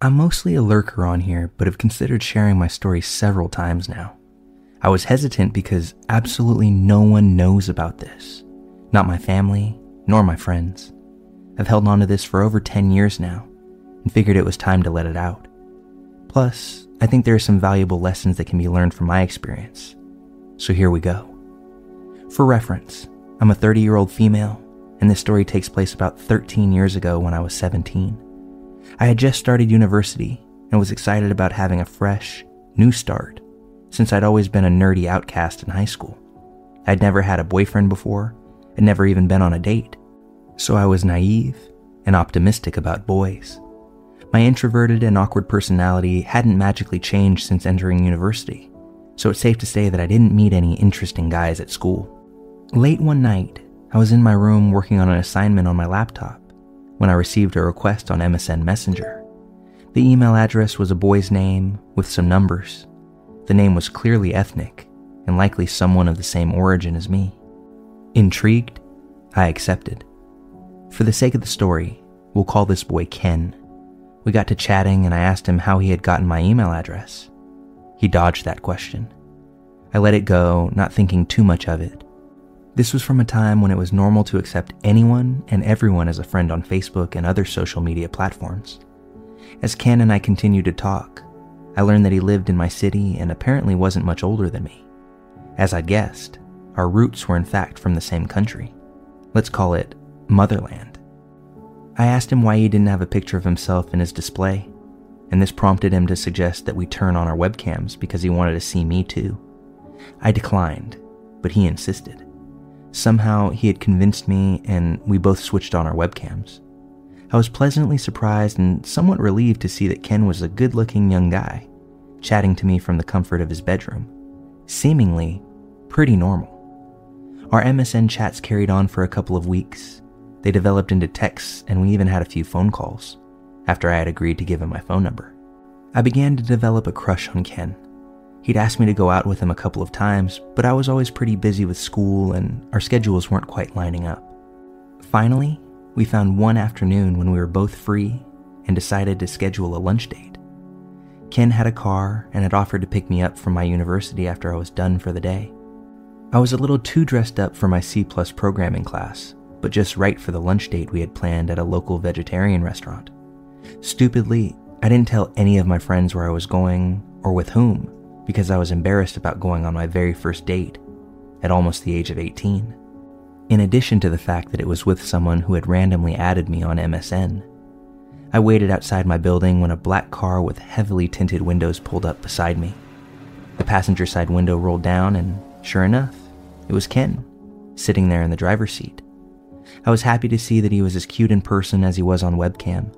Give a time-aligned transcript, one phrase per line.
[0.00, 4.16] I'm mostly a lurker on here, but have considered sharing my story several times now.
[4.80, 8.44] I was hesitant because absolutely no one knows about this.
[8.92, 10.92] Not my family, nor my friends.
[11.58, 13.44] I've held on to this for over 10 years now
[14.04, 15.48] and figured it was time to let it out.
[16.28, 19.96] Plus, I think there are some valuable lessons that can be learned from my experience.
[20.58, 21.36] So here we go.
[22.30, 23.08] For reference,
[23.40, 24.62] I'm a 30 year old female,
[25.00, 28.27] and this story takes place about 13 years ago when I was 17.
[29.00, 30.40] I had just started university
[30.72, 33.40] and was excited about having a fresh, new start,
[33.90, 36.18] since I'd always been a nerdy outcast in high school.
[36.84, 38.34] I'd never had a boyfriend before
[38.76, 39.96] and never even been on a date,
[40.56, 41.56] so I was naive
[42.06, 43.60] and optimistic about boys.
[44.32, 48.68] My introverted and awkward personality hadn't magically changed since entering university,
[49.14, 52.14] so it's safe to say that I didn't meet any interesting guys at school.
[52.72, 53.60] Late one night,
[53.92, 56.42] I was in my room working on an assignment on my laptop
[56.98, 59.24] when I received a request on MSN Messenger.
[59.94, 62.86] The email address was a boy's name with some numbers.
[63.46, 64.86] The name was clearly ethnic
[65.26, 67.34] and likely someone of the same origin as me.
[68.14, 68.80] Intrigued,
[69.34, 70.04] I accepted.
[70.90, 72.02] For the sake of the story,
[72.34, 73.54] we'll call this boy Ken.
[74.24, 77.30] We got to chatting and I asked him how he had gotten my email address.
[77.96, 79.12] He dodged that question.
[79.94, 82.04] I let it go, not thinking too much of it.
[82.78, 86.20] This was from a time when it was normal to accept anyone and everyone as
[86.20, 88.78] a friend on Facebook and other social media platforms.
[89.62, 91.20] As Ken and I continued to talk,
[91.76, 94.84] I learned that he lived in my city and apparently wasn't much older than me.
[95.56, 96.38] As I'd guessed,
[96.76, 98.72] our roots were in fact from the same country.
[99.34, 99.96] Let's call it
[100.28, 101.00] Motherland.
[101.96, 104.68] I asked him why he didn't have a picture of himself in his display,
[105.32, 108.52] and this prompted him to suggest that we turn on our webcams because he wanted
[108.52, 109.36] to see me too.
[110.20, 110.96] I declined,
[111.42, 112.24] but he insisted.
[112.92, 116.60] Somehow he had convinced me, and we both switched on our webcams.
[117.30, 121.10] I was pleasantly surprised and somewhat relieved to see that Ken was a good looking
[121.10, 121.68] young guy,
[122.20, 124.08] chatting to me from the comfort of his bedroom,
[124.66, 125.42] seemingly
[125.88, 126.54] pretty normal.
[127.52, 130.00] Our MSN chats carried on for a couple of weeks.
[130.42, 133.18] They developed into texts, and we even had a few phone calls
[133.66, 135.34] after I had agreed to give him my phone number.
[135.94, 137.76] I began to develop a crush on Ken
[138.42, 140.88] He'd asked me to go out with him a couple of times, but I was
[140.88, 144.24] always pretty busy with school and our schedules weren't quite lining up.
[145.02, 145.60] Finally,
[145.94, 148.22] we found one afternoon when we were both free
[148.66, 150.38] and decided to schedule a lunch date.
[151.30, 154.52] Ken had a car and had offered to pick me up from my university after
[154.52, 155.52] I was done for the day.
[156.32, 160.20] I was a little too dressed up for my C programming class, but just right
[160.20, 163.10] for the lunch date we had planned at a local vegetarian restaurant.
[163.80, 167.90] Stupidly, I didn't tell any of my friends where I was going or with whom,
[168.28, 170.76] because I was embarrassed about going on my very first date
[171.42, 172.76] at almost the age of 18.
[173.48, 176.62] In addition to the fact that it was with someone who had randomly added me
[176.62, 177.42] on MSN,
[178.34, 182.20] I waited outside my building when a black car with heavily tinted windows pulled up
[182.20, 182.74] beside me.
[183.56, 186.14] The passenger side window rolled down, and sure enough,
[186.68, 187.24] it was Ken,
[187.76, 189.00] sitting there in the driver's seat.
[189.86, 192.22] I was happy to see that he was as cute in person as he was
[192.22, 192.94] on webcam.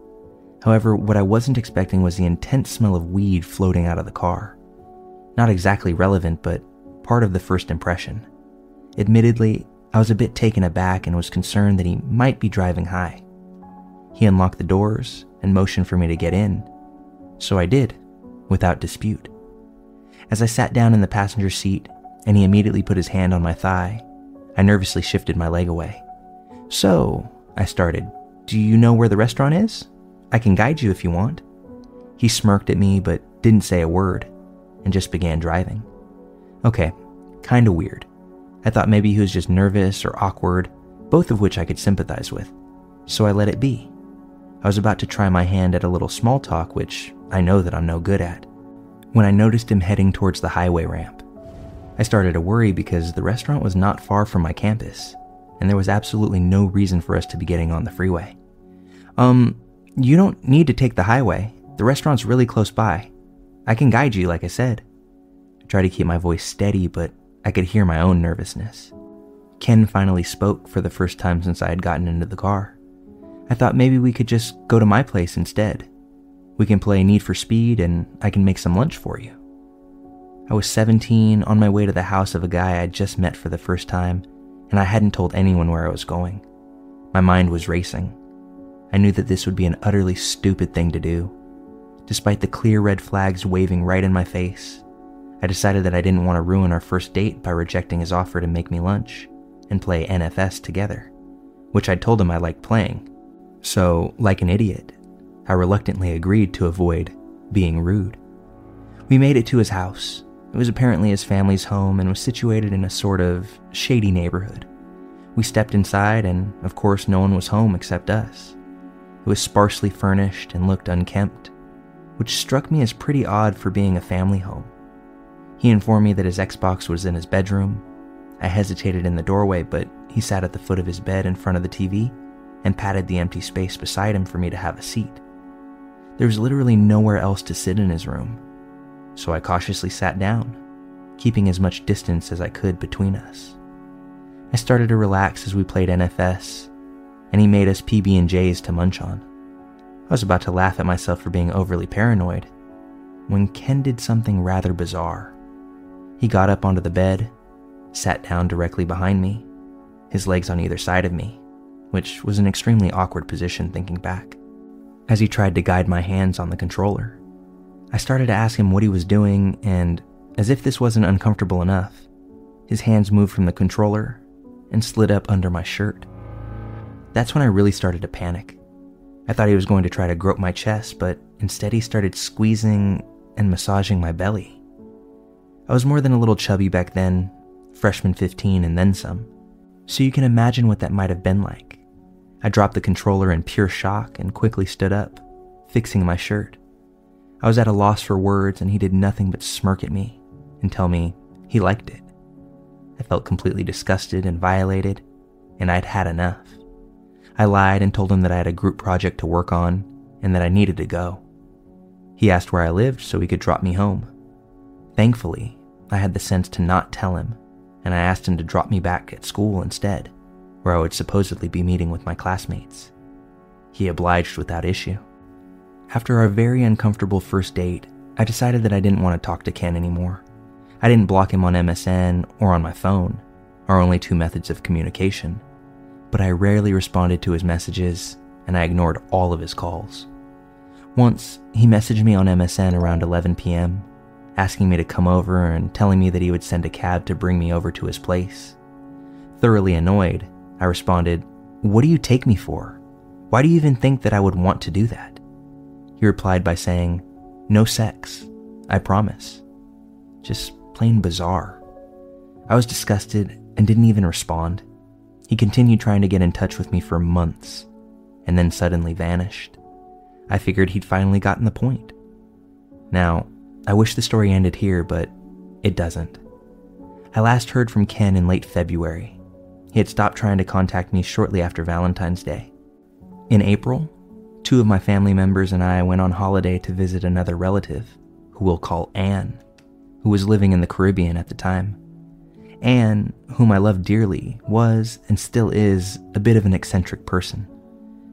[0.64, 4.10] However, what I wasn't expecting was the intense smell of weed floating out of the
[4.10, 4.56] car.
[5.36, 6.62] Not exactly relevant, but
[7.02, 8.26] part of the first impression.
[8.98, 12.84] Admittedly, I was a bit taken aback and was concerned that he might be driving
[12.84, 13.22] high.
[14.14, 16.62] He unlocked the doors and motioned for me to get in,
[17.38, 17.94] so I did,
[18.48, 19.28] without dispute.
[20.30, 21.88] As I sat down in the passenger seat
[22.26, 24.04] and he immediately put his hand on my thigh,
[24.56, 26.02] I nervously shifted my leg away.
[26.69, 28.08] So, I started,
[28.46, 29.88] do you know where the restaurant is?
[30.30, 31.42] I can guide you if you want.
[32.16, 34.31] He smirked at me but didn't say a word
[34.85, 35.82] and just began driving.
[36.65, 36.93] Okay,
[37.43, 38.06] kinda weird.
[38.65, 40.71] I thought maybe he was just nervous or awkward,
[41.09, 42.53] both of which I could sympathize with,
[43.06, 43.91] so I let it be.
[44.62, 47.62] I was about to try my hand at a little small talk, which I know
[47.62, 48.44] that I'm no good at,
[49.12, 51.23] when I noticed him heading towards the highway ramp.
[51.99, 55.15] I started to worry because the restaurant was not far from my campus,
[55.61, 58.37] and there was absolutely no reason for us to be getting on the freeway.
[59.17, 59.61] Um,
[59.97, 61.53] you don't need to take the highway.
[61.77, 63.11] The restaurant's really close by.
[63.66, 64.82] I can guide you, like I said.
[65.62, 67.12] I tried to keep my voice steady, but
[67.44, 68.92] I could hear my own nervousness.
[69.60, 72.78] Ken finally spoke for the first time since I had gotten into the car.
[73.50, 75.88] I thought maybe we could just go to my place instead.
[76.56, 79.36] We can play Need for Speed and I can make some lunch for you.
[80.50, 83.36] I was 17 on my way to the house of a guy I'd just met
[83.36, 84.24] for the first time,
[84.70, 86.44] and I hadn't told anyone where I was going.
[87.14, 88.12] My mind was racing.
[88.92, 91.30] I knew that this would be an utterly stupid thing to do.
[92.10, 94.82] Despite the clear red flags waving right in my face,
[95.42, 98.40] I decided that I didn't want to ruin our first date by rejecting his offer
[98.40, 99.28] to make me lunch
[99.70, 101.12] and play NFS together,
[101.70, 103.08] which I'd told him I liked playing.
[103.60, 104.90] So, like an idiot,
[105.46, 107.16] I reluctantly agreed to avoid
[107.52, 108.16] being rude.
[109.08, 110.24] We made it to his house.
[110.52, 114.66] It was apparently his family's home and was situated in a sort of shady neighborhood.
[115.36, 118.56] We stepped inside, and of course, no one was home except us.
[119.20, 121.52] It was sparsely furnished and looked unkempt,
[122.20, 124.62] which struck me as pretty odd for being a family home.
[125.56, 127.82] He informed me that his Xbox was in his bedroom.
[128.43, 131.34] I hesitated in the doorway, but he sat at the foot of his bed in
[131.34, 132.12] front of the TV
[132.64, 135.11] and patted the empty space beside him for me to have a seat.
[136.19, 138.38] There was literally nowhere else to sit in his room,
[139.14, 140.55] so I cautiously sat down,
[141.17, 143.55] keeping as much distance as I could between us.
[144.52, 146.69] I started to relax as we played NFS,
[147.32, 149.30] and he made us PB&Js to munch on.
[150.10, 152.46] I was about to laugh at myself for being overly paranoid
[153.28, 155.32] when Ken did something rather bizarre.
[156.18, 157.30] He got up onto the bed,
[157.92, 159.46] sat down directly behind me,
[160.10, 161.38] his legs on either side of me,
[161.92, 164.36] which was an extremely awkward position thinking back.
[165.08, 167.20] As he tried to guide my hands on the controller,
[167.92, 170.02] I started to ask him what he was doing, and
[170.38, 172.08] as if this wasn't uncomfortable enough,
[172.66, 174.20] his hands moved from the controller
[174.72, 176.04] and slid up under my shirt.
[177.12, 178.59] That's when I really started to panic.
[179.31, 182.17] I thought he was going to try to grope my chest, but instead he started
[182.17, 183.00] squeezing
[183.37, 184.61] and massaging my belly.
[185.69, 187.31] I was more than a little chubby back then,
[187.73, 189.25] freshman 15 and then some,
[189.87, 191.79] so you can imagine what that might have been like.
[192.43, 195.21] I dropped the controller in pure shock and quickly stood up,
[195.69, 196.56] fixing my shirt.
[197.41, 200.21] I was at a loss for words, and he did nothing but smirk at me
[200.61, 201.15] and tell me
[201.47, 202.03] he liked it.
[202.99, 205.03] I felt completely disgusted and violated,
[205.61, 206.44] and I'd had enough.
[207.40, 209.82] I lied and told him that I had a group project to work on
[210.20, 211.22] and that I needed to go.
[212.14, 214.06] He asked where I lived so he could drop me home.
[214.94, 215.58] Thankfully,
[215.90, 217.34] I had the sense to not tell him,
[217.82, 220.10] and I asked him to drop me back at school instead,
[220.64, 222.92] where I would supposedly be meeting with my classmates.
[223.72, 224.98] He obliged without issue.
[225.94, 227.86] After our very uncomfortable first date,
[228.19, 230.22] I decided that I didn't want to talk to Ken anymore.
[230.82, 233.19] I didn't block him on MSN or on my phone,
[233.66, 235.40] our only two methods of communication,
[236.10, 238.16] but I rarely responded to his messages
[238.46, 240.06] and I ignored all of his calls.
[240.96, 243.82] Once, he messaged me on MSN around 11 p.m
[244.40, 247.14] asking me to come over and telling me that he would send a cab to
[247.14, 248.56] bring me over to his place.
[249.38, 250.26] Thoroughly annoyed,
[250.60, 251.22] I responded,
[251.60, 252.80] What do you take me for?
[253.28, 255.20] Why do you even think that I would want to do that?
[255.98, 257.02] He replied by saying,
[257.50, 258.26] No sex,
[258.70, 259.42] I promise.
[260.22, 261.62] Just plain bizarre.
[262.48, 264.62] I was disgusted and didn't even respond.
[265.31, 267.65] He continued trying to get in touch with me for months
[268.27, 269.56] and then suddenly vanished.
[270.29, 271.93] I figured he'd finally gotten the point.
[272.91, 273.29] Now,
[273.69, 275.09] I wish the story ended here, but
[275.62, 276.19] it doesn't.
[277.15, 279.21] I last heard from Ken in late February.
[279.73, 282.53] He had stopped trying to contact me shortly after Valentine's Day.
[283.29, 283.88] In April,
[284.43, 287.87] two of my family members and I went on holiday to visit another relative,
[288.32, 289.41] who we'll call Anne,
[290.03, 291.80] who was living in the Caribbean at the time.
[292.62, 297.46] Anne, whom I love dearly, was and still is a bit of an eccentric person.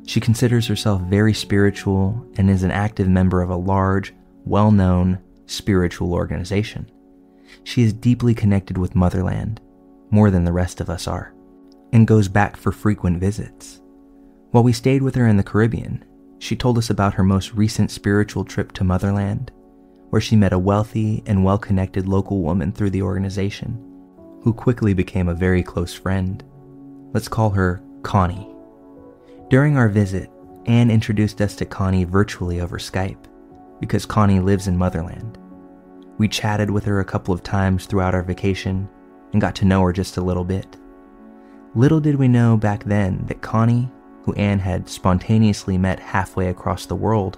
[0.05, 4.13] She considers herself very spiritual and is an active member of a large,
[4.45, 6.89] well known, spiritual organization.
[7.63, 9.59] She is deeply connected with Motherland,
[10.09, 11.33] more than the rest of us are,
[11.91, 13.81] and goes back for frequent visits.
[14.51, 16.05] While we stayed with her in the Caribbean,
[16.39, 19.51] she told us about her most recent spiritual trip to Motherland,
[20.09, 23.77] where she met a wealthy and well connected local woman through the organization,
[24.47, 26.41] who quickly became a very close friend.
[27.13, 28.47] Let's call her Connie.
[29.49, 30.31] During our visit,
[30.67, 33.25] Anne introduced us to Connie virtually over Skype
[33.81, 35.37] because Connie lives in Motherland.
[36.17, 38.87] We chatted with her a couple of times throughout our vacation
[39.33, 40.77] and got to know her just a little bit.
[41.75, 43.91] Little did we know back then that Connie,
[44.23, 47.37] who Anne had spontaneously met halfway across the world,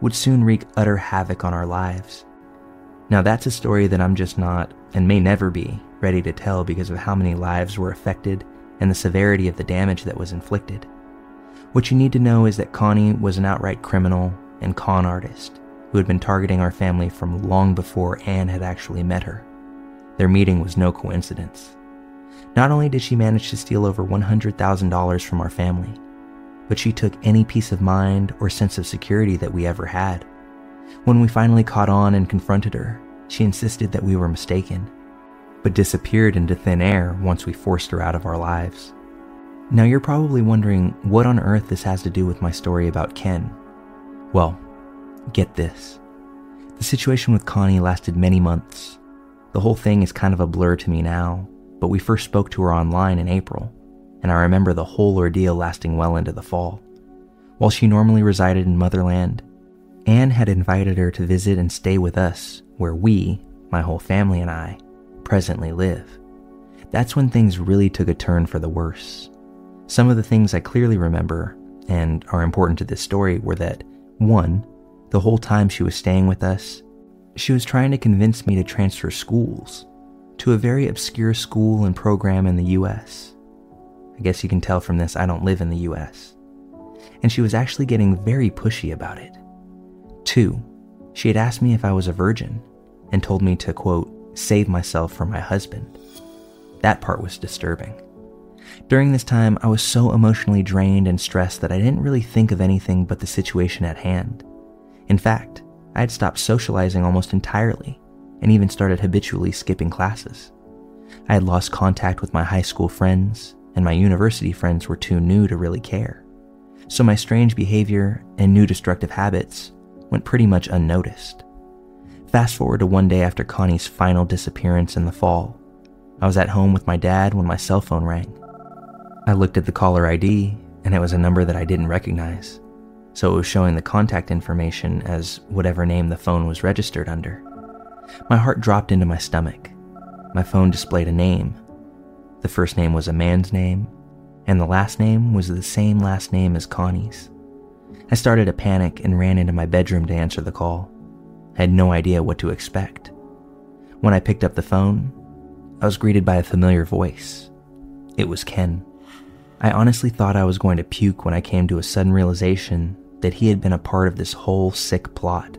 [0.00, 2.24] would soon wreak utter havoc on our lives.
[3.10, 6.64] Now, that's a story that I'm just not, and may never be, ready to tell
[6.64, 8.44] because of how many lives were affected
[8.80, 10.86] and the severity of the damage that was inflicted.
[11.72, 15.60] What you need to know is that Connie was an outright criminal and con artist
[15.90, 19.44] who had been targeting our family from long before Anne had actually met her.
[20.16, 21.76] Their meeting was no coincidence.
[22.56, 25.92] Not only did she manage to steal over $100,000 from our family,
[26.68, 30.24] but she took any peace of mind or sense of security that we ever had
[31.04, 34.90] When we finally caught on and confronted her, she insisted that we were mistaken,
[35.62, 38.92] but disappeared into thin air once we forced her out of our lives.
[39.70, 43.14] Now you're probably wondering what on earth this has to do with my story about
[43.14, 43.54] Ken.
[44.32, 44.58] Well,
[45.32, 46.00] get this.
[46.78, 48.98] The situation with Connie lasted many months.
[49.52, 51.48] The whole thing is kind of a blur to me now,
[51.80, 53.72] but we first spoke to her online in April,
[54.22, 56.80] and I remember the whole ordeal lasting well into the fall.
[57.58, 59.42] While she normally resided in Motherland,
[60.06, 64.40] Anne had invited her to visit and stay with us, where we, my whole family
[64.40, 64.78] and I,
[65.28, 66.18] presently live.
[66.90, 69.28] That's when things really took a turn for the worse.
[69.86, 71.54] Some of the things I clearly remember
[71.86, 73.84] and are important to this story were that
[74.18, 74.66] 1.
[75.10, 76.82] The whole time she was staying with us,
[77.36, 79.86] she was trying to convince me to transfer schools
[80.38, 83.34] to a very obscure school and program in the US.
[84.18, 86.34] I guess you can tell from this I don't live in the US.
[87.22, 89.36] And she was actually getting very pushy about it.
[90.24, 90.58] 2.
[91.12, 92.62] She had asked me if I was a virgin
[93.12, 95.98] and told me to, quote, save myself for my husband.
[96.80, 97.94] That part was disturbing.
[98.88, 102.52] During this time, I was so emotionally drained and stressed that I didn't really think
[102.52, 104.44] of anything but the situation at hand.
[105.08, 105.62] In fact,
[105.94, 107.98] I had stopped socializing almost entirely
[108.40, 110.52] and even started habitually skipping classes.
[111.28, 115.20] I had lost contact with my high school friends, and my university friends were too
[115.20, 116.24] new to really care.
[116.88, 119.72] So my strange behavior and new destructive habits
[120.10, 121.44] went pretty much unnoticed.
[122.30, 125.58] Fast forward to one day after Connie's final disappearance in the fall.
[126.20, 128.30] I was at home with my dad when my cell phone rang.
[129.26, 130.54] I looked at the caller ID,
[130.84, 132.60] and it was a number that I didn't recognize,
[133.14, 137.42] so it was showing the contact information as whatever name the phone was registered under.
[138.28, 139.70] My heart dropped into my stomach.
[140.34, 141.54] My phone displayed a name.
[142.42, 143.88] The first name was a man's name,
[144.46, 147.30] and the last name was the same last name as Connie's.
[148.10, 150.90] I started to panic and ran into my bedroom to answer the call.
[151.58, 153.10] Had no idea what to expect.
[153.98, 155.12] When I picked up the phone,
[155.80, 157.50] I was greeted by a familiar voice.
[158.16, 158.86] It was Ken.
[159.60, 162.96] I honestly thought I was going to puke when I came to a sudden realization
[163.22, 165.58] that he had been a part of this whole sick plot.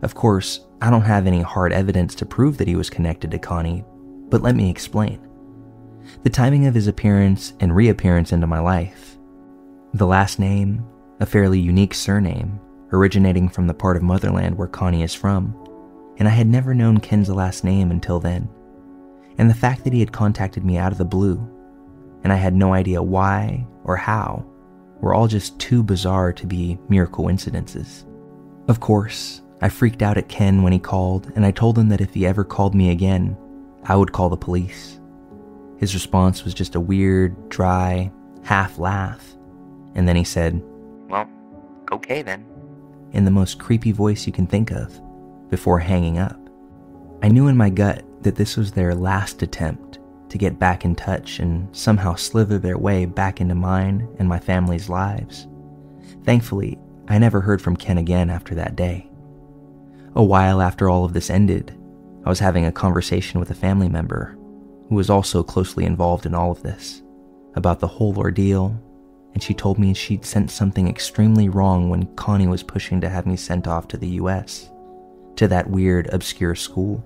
[0.00, 3.38] Of course, I don't have any hard evidence to prove that he was connected to
[3.38, 3.84] Connie,
[4.30, 5.20] but let me explain.
[6.22, 9.18] The timing of his appearance and reappearance into my life,
[9.92, 10.82] the last name,
[11.20, 12.58] a fairly unique surname,
[12.92, 15.56] originating from the part of Motherland where Connie is from,
[16.18, 18.48] and I had never known Ken's last name until then.
[19.38, 21.48] And the fact that he had contacted me out of the blue
[22.22, 24.44] and I had no idea why or how,
[25.00, 28.04] were all just too bizarre to be mere coincidences.
[28.68, 32.00] Of course, I freaked out at Ken when he called, and I told him that
[32.00, 33.36] if he ever called me again,
[33.84, 35.00] I would call the police.
[35.78, 39.34] His response was just a weird, dry, half laugh,
[39.94, 40.62] and then he said,
[41.08, 41.28] Well,
[41.90, 42.44] okay then,
[43.12, 45.00] in the most creepy voice you can think of,
[45.48, 46.38] before hanging up.
[47.22, 49.98] I knew in my gut that this was their last attempt
[50.28, 54.38] to get back in touch and somehow slither their way back into mine and my
[54.38, 55.48] family's lives.
[56.24, 59.10] Thankfully, I never heard from Ken again after that day.
[60.14, 61.76] A while after all of this ended,
[62.24, 64.36] I was having a conversation with a family member
[64.88, 67.02] who was also closely involved in all of this
[67.54, 68.80] about the whole ordeal,
[69.34, 73.26] and she told me she'd sent something extremely wrong when Connie was pushing to have
[73.26, 74.70] me sent off to the US,
[75.36, 77.04] to that weird, obscure school.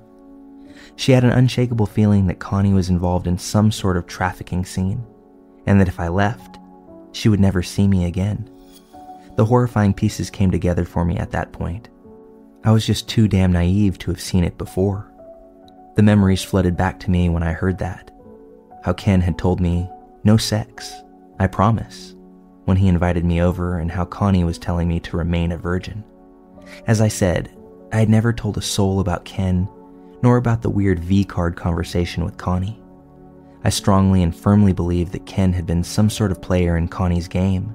[0.97, 5.05] She had an unshakable feeling that Connie was involved in some sort of trafficking scene,
[5.67, 6.59] and that if I left,
[7.13, 8.51] she would never see me again.
[9.37, 11.89] The horrifying pieces came together for me at that point.
[12.65, 15.11] I was just too damn naive to have seen it before.
[15.97, 18.11] The memories flooded back to me when I heard that.
[18.83, 19.89] How Ken had told me,
[20.25, 20.93] no sex,
[21.39, 22.14] I promise,
[22.65, 26.05] when he invited me over, and how Connie was telling me to remain a virgin.
[26.87, 27.55] As I said,
[27.93, 29.69] I had never told a soul about Ken
[30.23, 32.81] nor about the weird V card conversation with Connie.
[33.63, 37.29] I strongly and firmly believed that Ken had been some sort of player in Connie's
[37.29, 37.75] game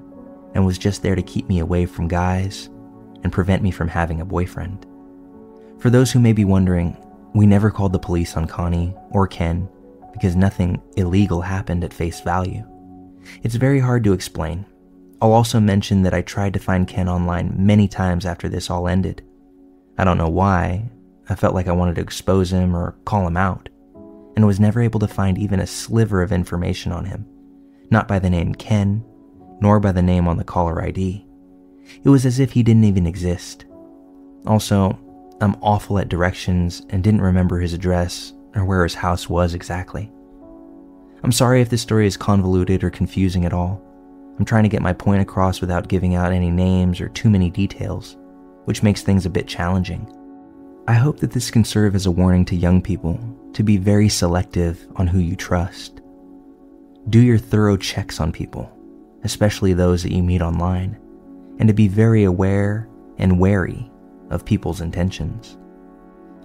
[0.54, 2.68] and was just there to keep me away from guys
[3.22, 4.84] and prevent me from having a boyfriend.
[5.78, 6.96] For those who may be wondering,
[7.34, 9.68] we never called the police on Connie or Ken
[10.12, 12.64] because nothing illegal happened at face value.
[13.44, 14.66] It's very hard to explain.
[15.22, 18.88] I'll also mention that I tried to find Ken online many times after this all
[18.88, 19.22] ended.
[19.98, 20.90] I don't know why,
[21.28, 23.68] I felt like I wanted to expose him or call him out,
[24.34, 27.26] and was never able to find even a sliver of information on him,
[27.90, 29.04] not by the name Ken,
[29.60, 31.26] nor by the name on the caller ID.
[32.02, 33.66] It was as if he didn't even exist.
[34.46, 34.98] Also,
[35.42, 40.10] I'm awful at directions and didn't remember his address or where his house was exactly.
[41.22, 43.82] I'm sorry if this story is convoluted or confusing at all.
[44.40, 47.50] I'm trying to get my point across without giving out any names or too many
[47.50, 48.16] details.
[48.64, 50.06] which makes things a bit challenging.
[50.86, 53.18] I hope that this can serve as a warning to young people
[53.52, 56.00] to be very selective on who you trust.
[57.08, 58.70] Do your thorough checks on people,
[59.24, 60.96] especially those that you meet online,
[61.58, 63.90] and to be very aware and wary
[64.30, 65.58] of people's intentions.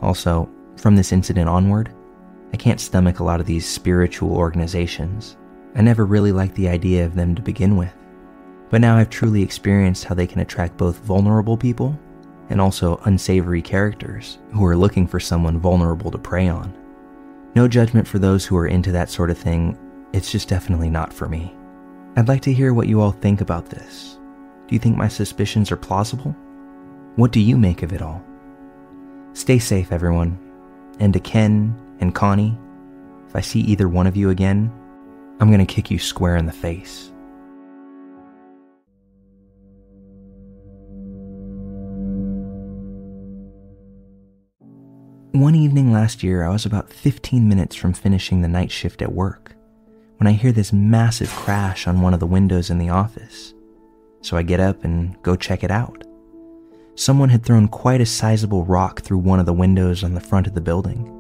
[0.01, 1.93] Also, from this incident onward,
[2.53, 5.37] I can't stomach a lot of these spiritual organizations.
[5.75, 7.93] I never really liked the idea of them to begin with.
[8.69, 11.99] But now I've truly experienced how they can attract both vulnerable people
[12.49, 16.73] and also unsavory characters who are looking for someone vulnerable to prey on.
[17.55, 19.77] No judgment for those who are into that sort of thing,
[20.13, 21.55] it's just definitely not for me.
[22.15, 24.17] I'd like to hear what you all think about this.
[24.67, 26.35] Do you think my suspicions are plausible?
[27.15, 28.23] What do you make of it all?
[29.33, 30.39] Stay safe, everyone.
[30.99, 32.57] And to Ken and Connie,
[33.27, 34.71] if I see either one of you again,
[35.39, 37.11] I'm gonna kick you square in the face.
[45.33, 49.11] One evening last year, I was about 15 minutes from finishing the night shift at
[49.11, 49.53] work
[50.17, 53.53] when I hear this massive crash on one of the windows in the office.
[54.21, 56.05] So I get up and go check it out.
[56.95, 60.47] Someone had thrown quite a sizable rock through one of the windows on the front
[60.47, 61.14] of the building.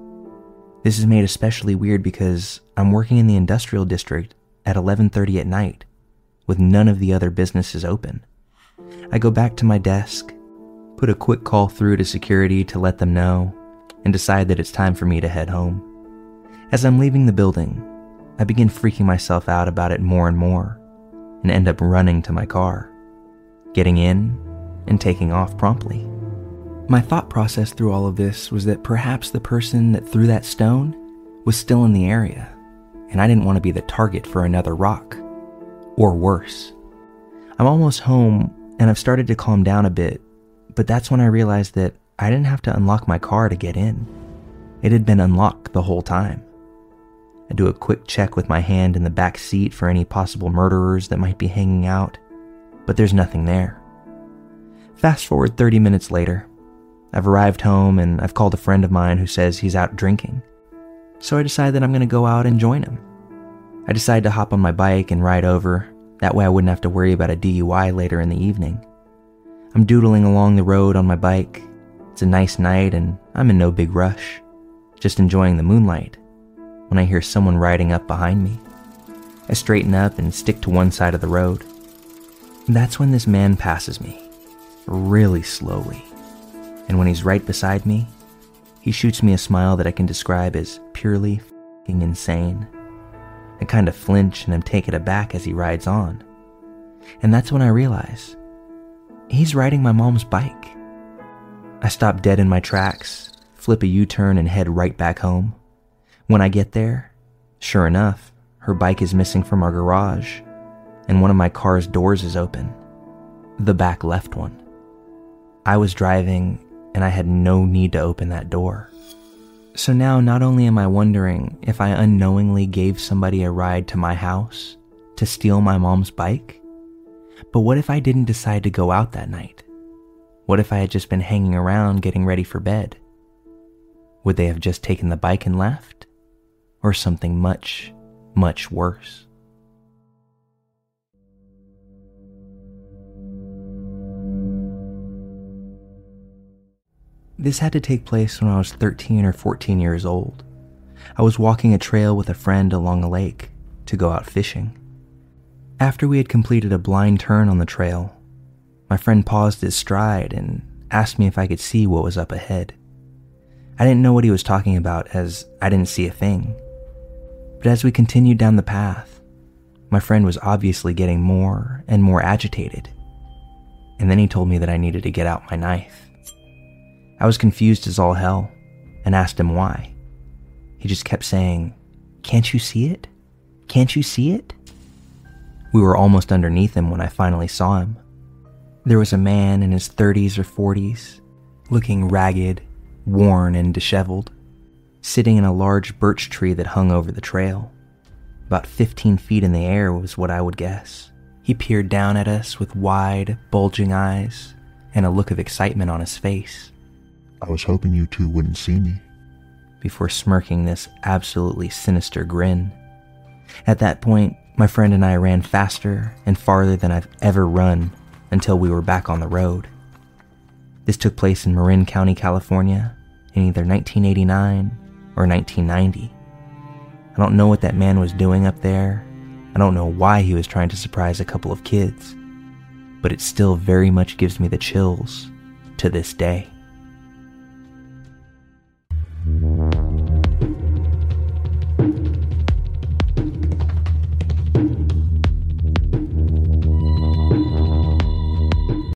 [0.85, 4.35] This is made especially weird because I'm working in the industrial district
[4.67, 5.83] at 11:30 at night
[6.45, 8.23] with none of the other businesses open.
[9.11, 10.31] I go back to my desk,
[10.97, 13.51] put a quick call through to security to let them know
[14.03, 15.81] and decide that it's time for me to head home.
[16.71, 17.83] As I'm leaving the building,
[18.37, 20.79] I begin freaking myself out about it more and more
[21.41, 22.91] and end up running to my car,
[23.73, 24.39] getting in
[24.85, 26.05] and taking off promptly.
[26.87, 30.45] My thought process through all of this was that perhaps the person that threw that
[30.45, 30.95] stone
[31.43, 32.55] was still in the area,
[33.09, 35.17] and I didn't want to be the target for another rock.
[35.97, 36.73] Or worse.
[37.57, 40.21] I'm almost home and I've started to calm down a bit,
[40.75, 43.77] but that's when I realized that I didn't have to unlock my car to get
[43.77, 44.05] in.
[44.83, 46.43] It had been unlocked the whole time.
[47.49, 50.49] I do a quick check with my hand in the back seat for any possible
[50.49, 52.17] murderers that might be hanging out,
[52.85, 53.81] but there's nothing there.
[54.95, 56.47] Fast forward 30 minutes later.
[57.15, 60.43] I've arrived home and I've called a friend of mine who says he's out drinking.
[61.19, 62.99] So I decide that I'm going to go out and join him.
[63.87, 65.87] I decide to hop on my bike and ride over.
[66.19, 68.85] That way I wouldn't have to worry about a DUI later in the evening.
[69.73, 71.61] I'm doodling along the road on my bike
[72.15, 74.41] it's a nice night and I'm in no big rush,
[75.01, 76.15] just enjoying the moonlight
[76.87, 78.57] when I hear someone riding up behind me.
[79.49, 81.65] I straighten up and stick to one side of the road.
[82.69, 84.17] That's when this man passes me,
[84.85, 86.01] really slowly.
[86.87, 88.07] And when he's right beside me,
[88.81, 91.41] he shoots me a smile that I can describe as purely
[91.85, 92.67] fing insane.
[93.61, 96.23] I kind of flinch and am taken aback as he rides on.
[97.21, 98.35] And that's when I realize
[99.29, 100.67] he's riding my mom's bike.
[101.81, 105.55] I stop dead in my tracks, flip a U turn, and head right back home.
[106.27, 107.11] When I get there,
[107.59, 110.41] sure enough, her bike is missing from our garage,
[111.07, 112.73] and one of my car's doors is open.
[113.59, 114.59] The back left one.
[115.65, 116.59] I was driving,
[116.95, 118.89] and I had no need to open that door.
[119.75, 123.97] So now, not only am I wondering if I unknowingly gave somebody a ride to
[123.97, 124.77] my house
[125.17, 126.61] to steal my mom's bike,
[127.51, 129.61] but what if I didn't decide to go out that night?
[130.45, 132.95] What if I had just been hanging around getting ready for bed?
[134.23, 136.05] Would they have just taken the bike and left?
[136.81, 137.93] Or something much,
[138.35, 139.27] much worse?
[147.45, 150.43] This had to take place when I was 13 or 14 years old.
[151.15, 153.51] I was walking a trail with a friend along a lake
[153.85, 154.75] to go out fishing.
[155.79, 158.19] After we had completed a blind turn on the trail,
[158.89, 162.31] my friend paused his stride and asked me if I could see what was up
[162.31, 162.73] ahead.
[163.77, 166.55] I didn't know what he was talking about as I didn't see a thing.
[167.59, 169.21] But as we continued down the path,
[169.91, 172.89] my friend was obviously getting more and more agitated.
[173.99, 176.05] And then he told me that I needed to get out my knife.
[177.19, 178.51] I was confused as all hell
[179.05, 179.93] and asked him why.
[180.77, 181.73] He just kept saying,
[182.23, 183.07] Can't you see it?
[183.67, 184.53] Can't you see it?
[185.73, 187.97] We were almost underneath him when I finally saw him.
[188.85, 191.19] There was a man in his 30s or 40s,
[191.69, 192.61] looking ragged,
[193.05, 194.31] worn, and disheveled,
[195.01, 197.71] sitting in a large birch tree that hung over the trail.
[198.45, 201.11] About 15 feet in the air was what I would guess.
[201.41, 204.53] He peered down at us with wide, bulging eyes
[204.93, 206.71] and a look of excitement on his face.
[207.41, 209.01] I was hoping you two wouldn't see me.
[209.79, 212.71] Before smirking this absolutely sinister grin.
[213.67, 217.91] At that point, my friend and I ran faster and farther than I've ever run
[218.31, 219.67] until we were back on the road.
[220.85, 222.95] This took place in Marin County, California
[223.33, 224.71] in either 1989
[225.15, 226.11] or 1990.
[227.13, 229.05] I don't know what that man was doing up there.
[229.55, 232.15] I don't know why he was trying to surprise a couple of kids,
[233.01, 235.29] but it still very much gives me the chills
[235.77, 236.47] to this day.